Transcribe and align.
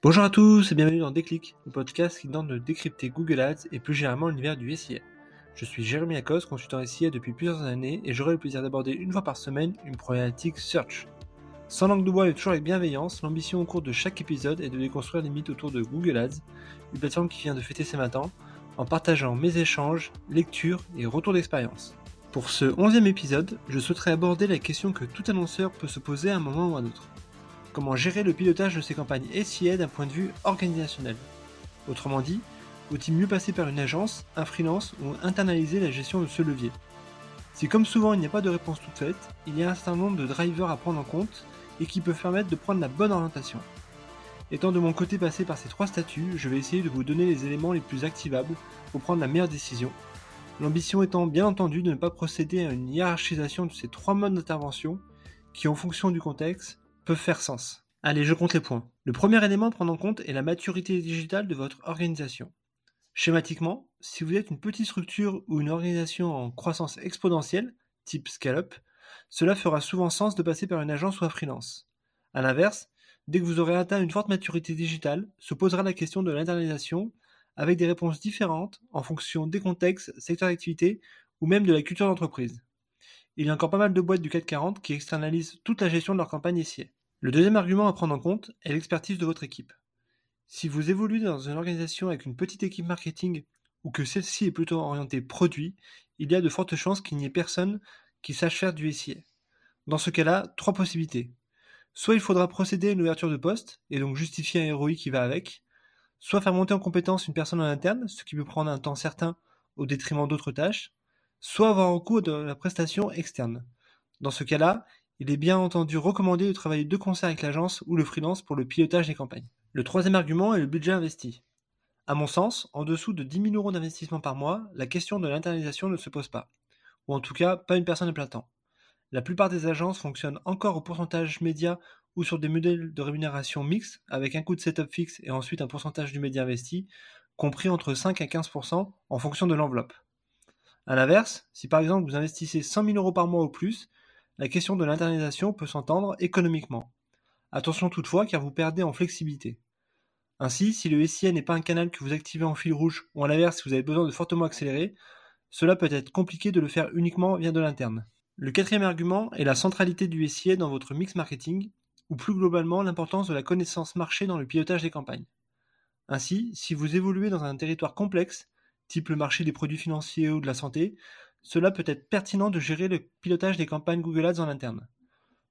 Bonjour 0.00 0.22
à 0.22 0.30
tous 0.30 0.70
et 0.70 0.76
bienvenue 0.76 1.00
dans 1.00 1.10
Déclic, 1.10 1.56
le 1.66 1.72
podcast 1.72 2.20
qui 2.20 2.28
tente 2.28 2.46
de 2.46 2.56
décrypter 2.56 3.08
Google 3.08 3.40
Ads 3.40 3.66
et 3.72 3.80
plus 3.80 3.94
généralement 3.94 4.28
l'univers 4.28 4.56
du 4.56 4.76
SIA. 4.76 5.00
Je 5.56 5.64
suis 5.64 5.82
Jérémy 5.82 6.14
Akos, 6.14 6.46
consultant 6.48 6.86
SIA 6.86 7.10
depuis 7.10 7.32
plusieurs 7.32 7.62
années 7.62 8.00
et 8.04 8.14
j'aurai 8.14 8.34
le 8.34 8.38
plaisir 8.38 8.62
d'aborder 8.62 8.92
une 8.92 9.10
fois 9.10 9.22
par 9.22 9.36
semaine 9.36 9.74
une 9.84 9.96
problématique 9.96 10.58
search. 10.58 11.08
Sans 11.66 11.88
langue 11.88 12.04
de 12.04 12.12
bois 12.12 12.28
et 12.28 12.32
toujours 12.32 12.52
avec 12.52 12.62
bienveillance, 12.62 13.22
l'ambition 13.22 13.60
au 13.60 13.64
cours 13.64 13.82
de 13.82 13.90
chaque 13.90 14.20
épisode 14.20 14.60
est 14.60 14.68
de 14.68 14.78
déconstruire 14.78 15.24
les 15.24 15.30
mythes 15.30 15.50
autour 15.50 15.72
de 15.72 15.82
Google 15.82 16.16
Ads, 16.16 16.38
une 16.94 17.00
plateforme 17.00 17.28
qui 17.28 17.42
vient 17.42 17.56
de 17.56 17.60
fêter 17.60 17.82
ses 17.82 17.96
20 17.96 18.14
ans, 18.14 18.30
en 18.76 18.84
partageant 18.84 19.34
mes 19.34 19.58
échanges, 19.58 20.12
lectures 20.30 20.84
et 20.96 21.06
retours 21.06 21.32
d'expérience. 21.32 21.96
Pour 22.30 22.50
ce 22.50 22.66
11e 22.66 23.06
épisode, 23.06 23.58
je 23.68 23.80
souhaiterais 23.80 24.12
aborder 24.12 24.46
la 24.46 24.60
question 24.60 24.92
que 24.92 25.04
tout 25.04 25.24
annonceur 25.26 25.72
peut 25.72 25.88
se 25.88 25.98
poser 25.98 26.30
à 26.30 26.36
un 26.36 26.40
moment 26.40 26.68
ou 26.68 26.76
à 26.76 26.78
un 26.78 26.86
autre 26.86 27.08
comment 27.78 27.94
gérer 27.94 28.24
le 28.24 28.32
pilotage 28.32 28.74
de 28.74 28.80
ces 28.80 28.94
campagnes 28.94 29.28
SIA 29.44 29.76
d'un 29.76 29.86
point 29.86 30.06
de 30.06 30.10
vue 30.10 30.32
organisationnel. 30.42 31.14
Autrement 31.88 32.20
dit, 32.20 32.40
faut-il 32.90 33.14
mieux 33.14 33.28
passer 33.28 33.52
par 33.52 33.68
une 33.68 33.78
agence, 33.78 34.24
un 34.34 34.44
freelance 34.44 34.94
ou 35.00 35.12
internaliser 35.22 35.78
la 35.78 35.92
gestion 35.92 36.20
de 36.20 36.26
ce 36.26 36.42
levier? 36.42 36.72
Si 37.54 37.68
comme 37.68 37.86
souvent 37.86 38.14
il 38.14 38.18
n'y 38.18 38.26
a 38.26 38.30
pas 38.30 38.40
de 38.40 38.50
réponse 38.50 38.80
toute 38.80 38.98
faite, 38.98 39.28
il 39.46 39.56
y 39.56 39.62
a 39.62 39.70
un 39.70 39.76
certain 39.76 39.94
nombre 39.94 40.16
de 40.16 40.26
drivers 40.26 40.70
à 40.70 40.76
prendre 40.76 40.98
en 40.98 41.04
compte 41.04 41.44
et 41.80 41.86
qui 41.86 42.00
peuvent 42.00 42.20
permettre 42.20 42.48
de 42.48 42.56
prendre 42.56 42.80
la 42.80 42.88
bonne 42.88 43.12
orientation. 43.12 43.60
Étant 44.50 44.72
de 44.72 44.80
mon 44.80 44.92
côté 44.92 45.16
passé 45.16 45.44
par 45.44 45.56
ces 45.56 45.68
trois 45.68 45.86
statuts, 45.86 46.32
je 46.34 46.48
vais 46.48 46.58
essayer 46.58 46.82
de 46.82 46.88
vous 46.88 47.04
donner 47.04 47.26
les 47.26 47.46
éléments 47.46 47.72
les 47.72 47.78
plus 47.78 48.02
activables 48.04 48.56
pour 48.90 49.02
prendre 49.02 49.20
la 49.20 49.28
meilleure 49.28 49.46
décision. 49.46 49.92
L'ambition 50.60 51.00
étant 51.04 51.28
bien 51.28 51.46
entendu 51.46 51.82
de 51.82 51.90
ne 51.90 51.96
pas 51.96 52.10
procéder 52.10 52.66
à 52.66 52.72
une 52.72 52.88
hiérarchisation 52.88 53.66
de 53.66 53.72
ces 53.72 53.86
trois 53.86 54.14
modes 54.14 54.34
d'intervention 54.34 54.98
qui, 55.54 55.68
en 55.68 55.76
fonction 55.76 56.10
du 56.10 56.20
contexte, 56.20 56.80
faire 57.14 57.40
sens. 57.40 57.84
Allez, 58.02 58.24
je 58.24 58.34
compte 58.34 58.54
les 58.54 58.60
points. 58.60 58.88
Le 59.04 59.12
premier 59.12 59.44
élément 59.44 59.66
à 59.66 59.70
prendre 59.70 59.92
en 59.92 59.96
compte 59.96 60.20
est 60.20 60.32
la 60.32 60.42
maturité 60.42 61.00
digitale 61.00 61.48
de 61.48 61.54
votre 61.54 61.80
organisation. 61.84 62.52
Schématiquement, 63.14 63.88
si 64.00 64.22
vous 64.22 64.36
êtes 64.36 64.50
une 64.50 64.60
petite 64.60 64.86
structure 64.86 65.42
ou 65.48 65.60
une 65.60 65.70
organisation 65.70 66.32
en 66.34 66.50
croissance 66.52 66.98
exponentielle, 66.98 67.74
type 68.04 68.28
scale-up, 68.28 68.74
cela 69.28 69.56
fera 69.56 69.80
souvent 69.80 70.10
sens 70.10 70.34
de 70.36 70.42
passer 70.42 70.66
par 70.66 70.80
une 70.80 70.90
agence 70.90 71.20
ou 71.20 71.24
un 71.24 71.28
freelance. 71.28 71.88
A 72.34 72.42
l'inverse, 72.42 72.88
dès 73.26 73.40
que 73.40 73.44
vous 73.44 73.58
aurez 73.58 73.74
atteint 73.74 74.00
une 74.00 74.10
forte 74.10 74.28
maturité 74.28 74.74
digitale, 74.74 75.28
se 75.38 75.54
posera 75.54 75.82
la 75.82 75.92
question 75.92 76.22
de 76.22 76.30
l'internalisation 76.30 77.12
avec 77.56 77.76
des 77.76 77.86
réponses 77.86 78.20
différentes 78.20 78.80
en 78.92 79.02
fonction 79.02 79.46
des 79.46 79.60
contextes, 79.60 80.12
secteurs 80.20 80.48
d'activité 80.48 81.00
ou 81.40 81.46
même 81.46 81.66
de 81.66 81.72
la 81.72 81.82
culture 81.82 82.06
d'entreprise. 82.06 82.62
Il 83.36 83.46
y 83.46 83.50
a 83.50 83.54
encore 83.54 83.70
pas 83.70 83.78
mal 83.78 83.92
de 83.92 84.00
boîtes 84.00 84.22
du 84.22 84.30
CAC 84.30 84.46
40 84.46 84.80
qui 84.80 84.92
externalisent 84.94 85.60
toute 85.64 85.80
la 85.80 85.88
gestion 85.88 86.12
de 86.12 86.18
leur 86.18 86.28
campagne 86.28 86.58
ici. 86.58 86.88
Le 87.20 87.32
deuxième 87.32 87.56
argument 87.56 87.88
à 87.88 87.92
prendre 87.92 88.14
en 88.14 88.20
compte 88.20 88.52
est 88.62 88.72
l'expertise 88.72 89.18
de 89.18 89.26
votre 89.26 89.42
équipe. 89.42 89.72
Si 90.46 90.68
vous 90.68 90.88
évoluez 90.90 91.18
dans 91.18 91.40
une 91.40 91.56
organisation 91.56 92.06
avec 92.08 92.26
une 92.26 92.36
petite 92.36 92.62
équipe 92.62 92.86
marketing 92.86 93.44
ou 93.82 93.90
que 93.90 94.04
celle-ci 94.04 94.44
est 94.46 94.52
plutôt 94.52 94.78
orientée 94.78 95.20
produit, 95.20 95.74
il 96.18 96.30
y 96.30 96.36
a 96.36 96.40
de 96.40 96.48
fortes 96.48 96.76
chances 96.76 97.00
qu'il 97.00 97.18
n'y 97.18 97.24
ait 97.24 97.30
personne 97.30 97.80
qui 98.22 98.34
sache 98.34 98.56
faire 98.56 98.72
du 98.72 98.92
SIA. 98.92 99.16
Dans 99.88 99.98
ce 99.98 100.10
cas-là, 100.10 100.54
trois 100.56 100.72
possibilités. 100.72 101.32
Soit 101.92 102.14
il 102.14 102.20
faudra 102.20 102.46
procéder 102.46 102.90
à 102.90 102.92
une 102.92 103.00
ouverture 103.00 103.30
de 103.30 103.36
poste, 103.36 103.80
et 103.90 103.98
donc 103.98 104.14
justifier 104.14 104.70
un 104.70 104.76
ROI 104.76 104.94
qui 104.94 105.10
va 105.10 105.24
avec, 105.24 105.64
soit 106.20 106.40
faire 106.40 106.54
monter 106.54 106.74
en 106.74 106.78
compétence 106.78 107.26
une 107.26 107.34
personne 107.34 107.60
en 107.60 107.64
interne, 107.64 108.06
ce 108.06 108.22
qui 108.22 108.36
peut 108.36 108.44
prendre 108.44 108.70
un 108.70 108.78
temps 108.78 108.94
certain 108.94 109.36
au 109.74 109.86
détriment 109.86 110.28
d'autres 110.28 110.52
tâches, 110.52 110.92
soit 111.40 111.70
avoir 111.70 111.92
recours 111.92 112.22
de 112.22 112.30
la 112.30 112.54
prestation 112.54 113.10
externe. 113.10 113.66
Dans 114.20 114.30
ce 114.30 114.44
cas-là, 114.44 114.86
il 115.20 115.30
est 115.30 115.36
bien 115.36 115.58
entendu 115.58 115.96
recommandé 115.98 116.46
de 116.46 116.52
travailler 116.52 116.84
de 116.84 116.96
concert 116.96 117.28
avec 117.28 117.42
l'agence 117.42 117.82
ou 117.86 117.96
le 117.96 118.04
freelance 118.04 118.42
pour 118.42 118.56
le 118.56 118.64
pilotage 118.64 119.08
des 119.08 119.14
campagnes. 119.14 119.48
Le 119.72 119.84
troisième 119.84 120.14
argument 120.14 120.54
est 120.54 120.60
le 120.60 120.66
budget 120.66 120.92
investi. 120.92 121.42
À 122.06 122.14
mon 122.14 122.26
sens, 122.26 122.70
en 122.72 122.84
dessous 122.84 123.12
de 123.12 123.22
10 123.22 123.42
000 123.42 123.54
euros 123.54 123.72
d'investissement 123.72 124.20
par 124.20 124.34
mois, 124.34 124.68
la 124.74 124.86
question 124.86 125.20
de 125.20 125.28
l'internalisation 125.28 125.88
ne 125.88 125.96
se 125.96 126.08
pose 126.08 126.28
pas. 126.28 126.50
Ou 127.06 127.14
en 127.14 127.20
tout 127.20 127.34
cas, 127.34 127.56
pas 127.56 127.76
une 127.76 127.84
personne 127.84 128.08
à 128.08 128.12
plein 128.12 128.26
temps. 128.26 128.48
La 129.10 129.22
plupart 129.22 129.48
des 129.48 129.66
agences 129.66 129.98
fonctionnent 129.98 130.38
encore 130.44 130.76
au 130.76 130.80
pourcentage 130.80 131.40
média 131.40 131.78
ou 132.16 132.24
sur 132.24 132.38
des 132.38 132.48
modèles 132.48 132.94
de 132.94 133.02
rémunération 133.02 133.64
mixtes, 133.64 134.02
avec 134.08 134.36
un 134.36 134.42
coût 134.42 134.54
de 134.54 134.60
setup 134.60 134.92
fixe 134.92 135.20
et 135.22 135.30
ensuite 135.30 135.62
un 135.62 135.66
pourcentage 135.66 136.12
du 136.12 136.20
média 136.20 136.42
investi, 136.42 136.86
compris 137.36 137.68
entre 137.68 137.94
5 137.94 138.20
à 138.20 138.26
15% 138.26 138.92
en 139.08 139.18
fonction 139.18 139.46
de 139.46 139.54
l'enveloppe. 139.54 139.92
A 140.86 140.96
l'inverse, 140.96 141.48
si 141.52 141.68
par 141.68 141.80
exemple 141.80 142.08
vous 142.08 142.16
investissez 142.16 142.62
100 142.62 142.84
000 142.84 142.96
euros 142.96 143.12
par 143.12 143.28
mois 143.28 143.44
ou 143.44 143.48
plus, 143.48 143.90
la 144.38 144.48
question 144.48 144.76
de 144.76 144.84
l'internalisation 144.84 145.52
peut 145.52 145.66
s'entendre 145.66 146.14
économiquement. 146.20 146.92
Attention 147.50 147.90
toutefois 147.90 148.24
car 148.24 148.40
vous 148.40 148.52
perdez 148.52 148.82
en 148.82 148.92
flexibilité. 148.92 149.58
Ainsi, 150.38 150.72
si 150.72 150.88
le 150.88 151.04
SIA 151.04 151.32
n'est 151.32 151.42
pas 151.42 151.54
un 151.54 151.60
canal 151.60 151.90
que 151.90 152.04
vous 152.04 152.12
activez 152.12 152.44
en 152.44 152.54
fil 152.54 152.72
rouge 152.72 153.08
ou 153.14 153.24
à 153.24 153.28
l'inverse 153.28 153.56
si 153.56 153.68
vous 153.68 153.72
avez 153.72 153.82
besoin 153.82 154.06
de 154.06 154.12
fortement 154.12 154.44
accélérer, 154.44 154.94
cela 155.50 155.74
peut 155.74 155.88
être 155.90 156.12
compliqué 156.12 156.52
de 156.52 156.60
le 156.60 156.68
faire 156.68 156.94
uniquement 156.94 157.36
via 157.36 157.50
de 157.50 157.58
l'interne. 157.58 158.06
Le 158.36 158.52
quatrième 158.52 158.82
argument 158.82 159.32
est 159.32 159.44
la 159.44 159.56
centralité 159.56 160.06
du 160.06 160.28
SIA 160.28 160.54
dans 160.54 160.70
votre 160.70 160.94
mix 160.94 161.16
marketing 161.16 161.72
ou 162.08 162.14
plus 162.14 162.34
globalement 162.34 162.82
l'importance 162.82 163.26
de 163.26 163.34
la 163.34 163.42
connaissance 163.42 163.96
marché 163.96 164.28
dans 164.28 164.38
le 164.38 164.46
pilotage 164.46 164.82
des 164.82 164.90
campagnes. 164.90 165.24
Ainsi, 166.06 166.52
si 166.54 166.74
vous 166.74 166.94
évoluez 166.94 167.30
dans 167.30 167.42
un 167.42 167.56
territoire 167.56 167.94
complexe, 167.94 168.48
type 168.86 169.08
le 169.08 169.16
marché 169.16 169.42
des 169.42 169.52
produits 169.52 169.76
financiers 169.76 170.30
ou 170.30 170.40
de 170.40 170.46
la 170.46 170.54
santé, 170.54 170.96
cela 171.42 171.70
peut 171.70 171.84
être 171.86 172.08
pertinent 172.08 172.50
de 172.50 172.60
gérer 172.60 172.88
le 172.88 173.08
pilotage 173.20 173.56
des 173.56 173.66
campagnes 173.66 174.02
Google 174.02 174.26
Ads 174.26 174.40
en 174.40 174.48
interne. 174.48 174.88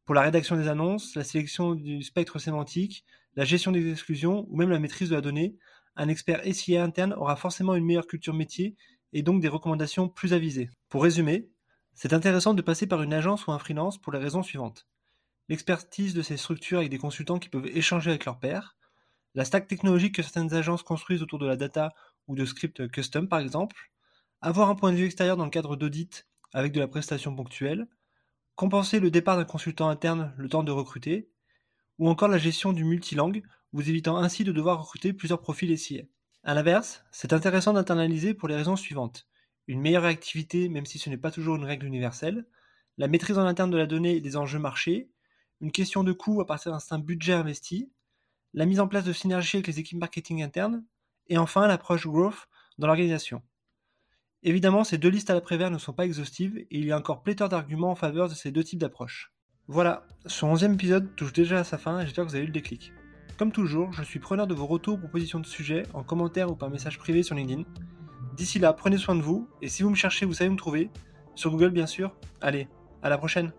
Pour 0.05 0.15
la 0.15 0.21
rédaction 0.21 0.55
des 0.55 0.67
annonces, 0.67 1.15
la 1.15 1.23
sélection 1.23 1.75
du 1.75 2.01
spectre 2.01 2.39
sémantique, 2.39 3.03
la 3.35 3.45
gestion 3.45 3.71
des 3.71 3.91
exclusions 3.91 4.45
ou 4.49 4.57
même 4.57 4.69
la 4.69 4.79
maîtrise 4.79 5.09
de 5.09 5.15
la 5.15 5.21
donnée, 5.21 5.57
un 5.95 6.07
expert 6.07 6.41
SIA 6.45 6.83
interne 6.83 7.13
aura 7.13 7.35
forcément 7.35 7.75
une 7.75 7.85
meilleure 7.85 8.07
culture 8.07 8.33
métier 8.33 8.75
et 9.13 9.23
donc 9.23 9.41
des 9.41 9.47
recommandations 9.47 10.07
plus 10.07 10.33
avisées. 10.33 10.69
Pour 10.89 11.03
résumer, 11.03 11.49
c'est 11.93 12.13
intéressant 12.13 12.53
de 12.53 12.61
passer 12.61 12.87
par 12.87 13.01
une 13.01 13.13
agence 13.13 13.47
ou 13.47 13.51
un 13.51 13.59
freelance 13.59 13.97
pour 13.97 14.13
les 14.13 14.19
raisons 14.19 14.43
suivantes. 14.43 14.87
L'expertise 15.49 16.13
de 16.13 16.21
ces 16.21 16.37
structures 16.37 16.79
avec 16.79 16.91
des 16.91 16.97
consultants 16.97 17.39
qui 17.39 17.49
peuvent 17.49 17.67
échanger 17.67 18.11
avec 18.11 18.25
leurs 18.25 18.39
pairs, 18.39 18.77
la 19.33 19.45
stack 19.45 19.67
technologique 19.67 20.15
que 20.15 20.23
certaines 20.23 20.53
agences 20.53 20.83
construisent 20.83 21.23
autour 21.23 21.39
de 21.39 21.47
la 21.47 21.55
data 21.55 21.93
ou 22.27 22.35
de 22.35 22.45
scripts 22.45 22.87
custom 22.91 23.27
par 23.27 23.39
exemple, 23.39 23.75
avoir 24.41 24.69
un 24.69 24.75
point 24.75 24.91
de 24.91 24.97
vue 24.97 25.05
extérieur 25.05 25.37
dans 25.37 25.45
le 25.45 25.49
cadre 25.49 25.75
d'audit 25.75 26.27
avec 26.53 26.71
de 26.71 26.79
la 26.79 26.87
prestation 26.87 27.35
ponctuelle, 27.35 27.87
compenser 28.55 28.99
le 28.99 29.11
départ 29.11 29.37
d'un 29.37 29.45
consultant 29.45 29.89
interne 29.89 30.33
le 30.37 30.49
temps 30.49 30.63
de 30.63 30.71
recruter, 30.71 31.29
ou 31.99 32.09
encore 32.09 32.27
la 32.27 32.37
gestion 32.37 32.73
du 32.73 32.83
multilangue, 32.83 33.43
vous 33.73 33.89
évitant 33.89 34.17
ainsi 34.17 34.43
de 34.43 34.51
devoir 34.51 34.79
recruter 34.79 35.13
plusieurs 35.13 35.41
profils 35.41 35.77
SIA. 35.77 36.03
A 36.43 36.53
l'inverse, 36.53 37.03
c'est 37.11 37.33
intéressant 37.33 37.73
d'internaliser 37.73 38.33
pour 38.33 38.47
les 38.47 38.55
raisons 38.55 38.75
suivantes. 38.75 39.27
Une 39.67 39.81
meilleure 39.81 40.03
réactivité, 40.03 40.69
même 40.69 40.85
si 40.85 40.99
ce 40.99 41.09
n'est 41.09 41.17
pas 41.17 41.31
toujours 41.31 41.57
une 41.57 41.65
règle 41.65 41.85
universelle, 41.85 42.45
la 42.97 43.07
maîtrise 43.07 43.37
en 43.37 43.45
interne 43.45 43.69
de 43.69 43.77
la 43.77 43.85
donnée 43.85 44.15
et 44.15 44.21
des 44.21 44.37
enjeux 44.37 44.59
marchés, 44.59 45.11
une 45.59 45.71
question 45.71 46.03
de 46.03 46.13
coût 46.13 46.39
à 46.41 46.45
partir 46.45 46.71
d'un 46.71 46.79
certain 46.79 46.99
budget 46.99 47.33
investi, 47.33 47.91
la 48.53 48.65
mise 48.65 48.79
en 48.79 48.87
place 48.87 49.03
de 49.03 49.13
synergies 49.13 49.57
avec 49.57 49.67
les 49.67 49.79
équipes 49.79 49.99
marketing 49.99 50.41
internes, 50.41 50.85
et 51.27 51.37
enfin 51.37 51.67
l'approche 51.67 52.07
growth 52.07 52.47
dans 52.77 52.87
l'organisation. 52.87 53.41
Évidemment, 54.43 54.83
ces 54.83 54.97
deux 54.97 55.09
listes 55.09 55.29
à 55.29 55.33
l'après-vert 55.33 55.71
ne 55.71 55.77
sont 55.77 55.93
pas 55.93 56.05
exhaustives 56.05 56.57
et 56.57 56.67
il 56.71 56.85
y 56.85 56.91
a 56.91 56.97
encore 56.97 57.23
pléthore 57.23 57.49
d'arguments 57.49 57.91
en 57.91 57.95
faveur 57.95 58.29
de 58.29 58.35
ces 58.35 58.51
deux 58.51 58.63
types 58.63 58.79
d'approches. 58.79 59.33
Voilà, 59.67 60.05
ce 60.25 60.45
onzième 60.45 60.73
épisode 60.73 61.15
touche 61.15 61.33
déjà 61.33 61.59
à 61.59 61.63
sa 61.63 61.77
fin 61.77 61.99
et 61.99 62.05
j'espère 62.05 62.25
que 62.25 62.29
vous 62.29 62.35
avez 62.35 62.45
eu 62.45 62.47
le 62.47 62.53
déclic. 62.53 62.93
Comme 63.37 63.51
toujours, 63.51 63.93
je 63.93 64.03
suis 64.03 64.19
preneur 64.19 64.47
de 64.47 64.53
vos 64.53 64.65
retours, 64.65 64.99
propositions 64.99 65.39
de 65.39 65.45
sujets, 65.45 65.83
en 65.93 66.03
commentaire 66.03 66.49
ou 66.49 66.55
par 66.55 66.69
message 66.69 66.97
privé 66.97 67.23
sur 67.23 67.35
LinkedIn. 67.35 67.63
D'ici 68.35 68.59
là, 68.59 68.73
prenez 68.73 68.97
soin 68.97 69.15
de 69.15 69.21
vous, 69.21 69.49
et 69.61 69.69
si 69.69 69.83
vous 69.83 69.89
me 69.89 69.95
cherchez, 69.95 70.25
vous 70.25 70.33
savez 70.33 70.49
me 70.49 70.55
trouver, 70.55 70.89
sur 71.35 71.51
Google 71.51 71.71
bien 71.71 71.87
sûr. 71.87 72.15
Allez, 72.39 72.67
à 73.01 73.09
la 73.09 73.17
prochaine 73.17 73.51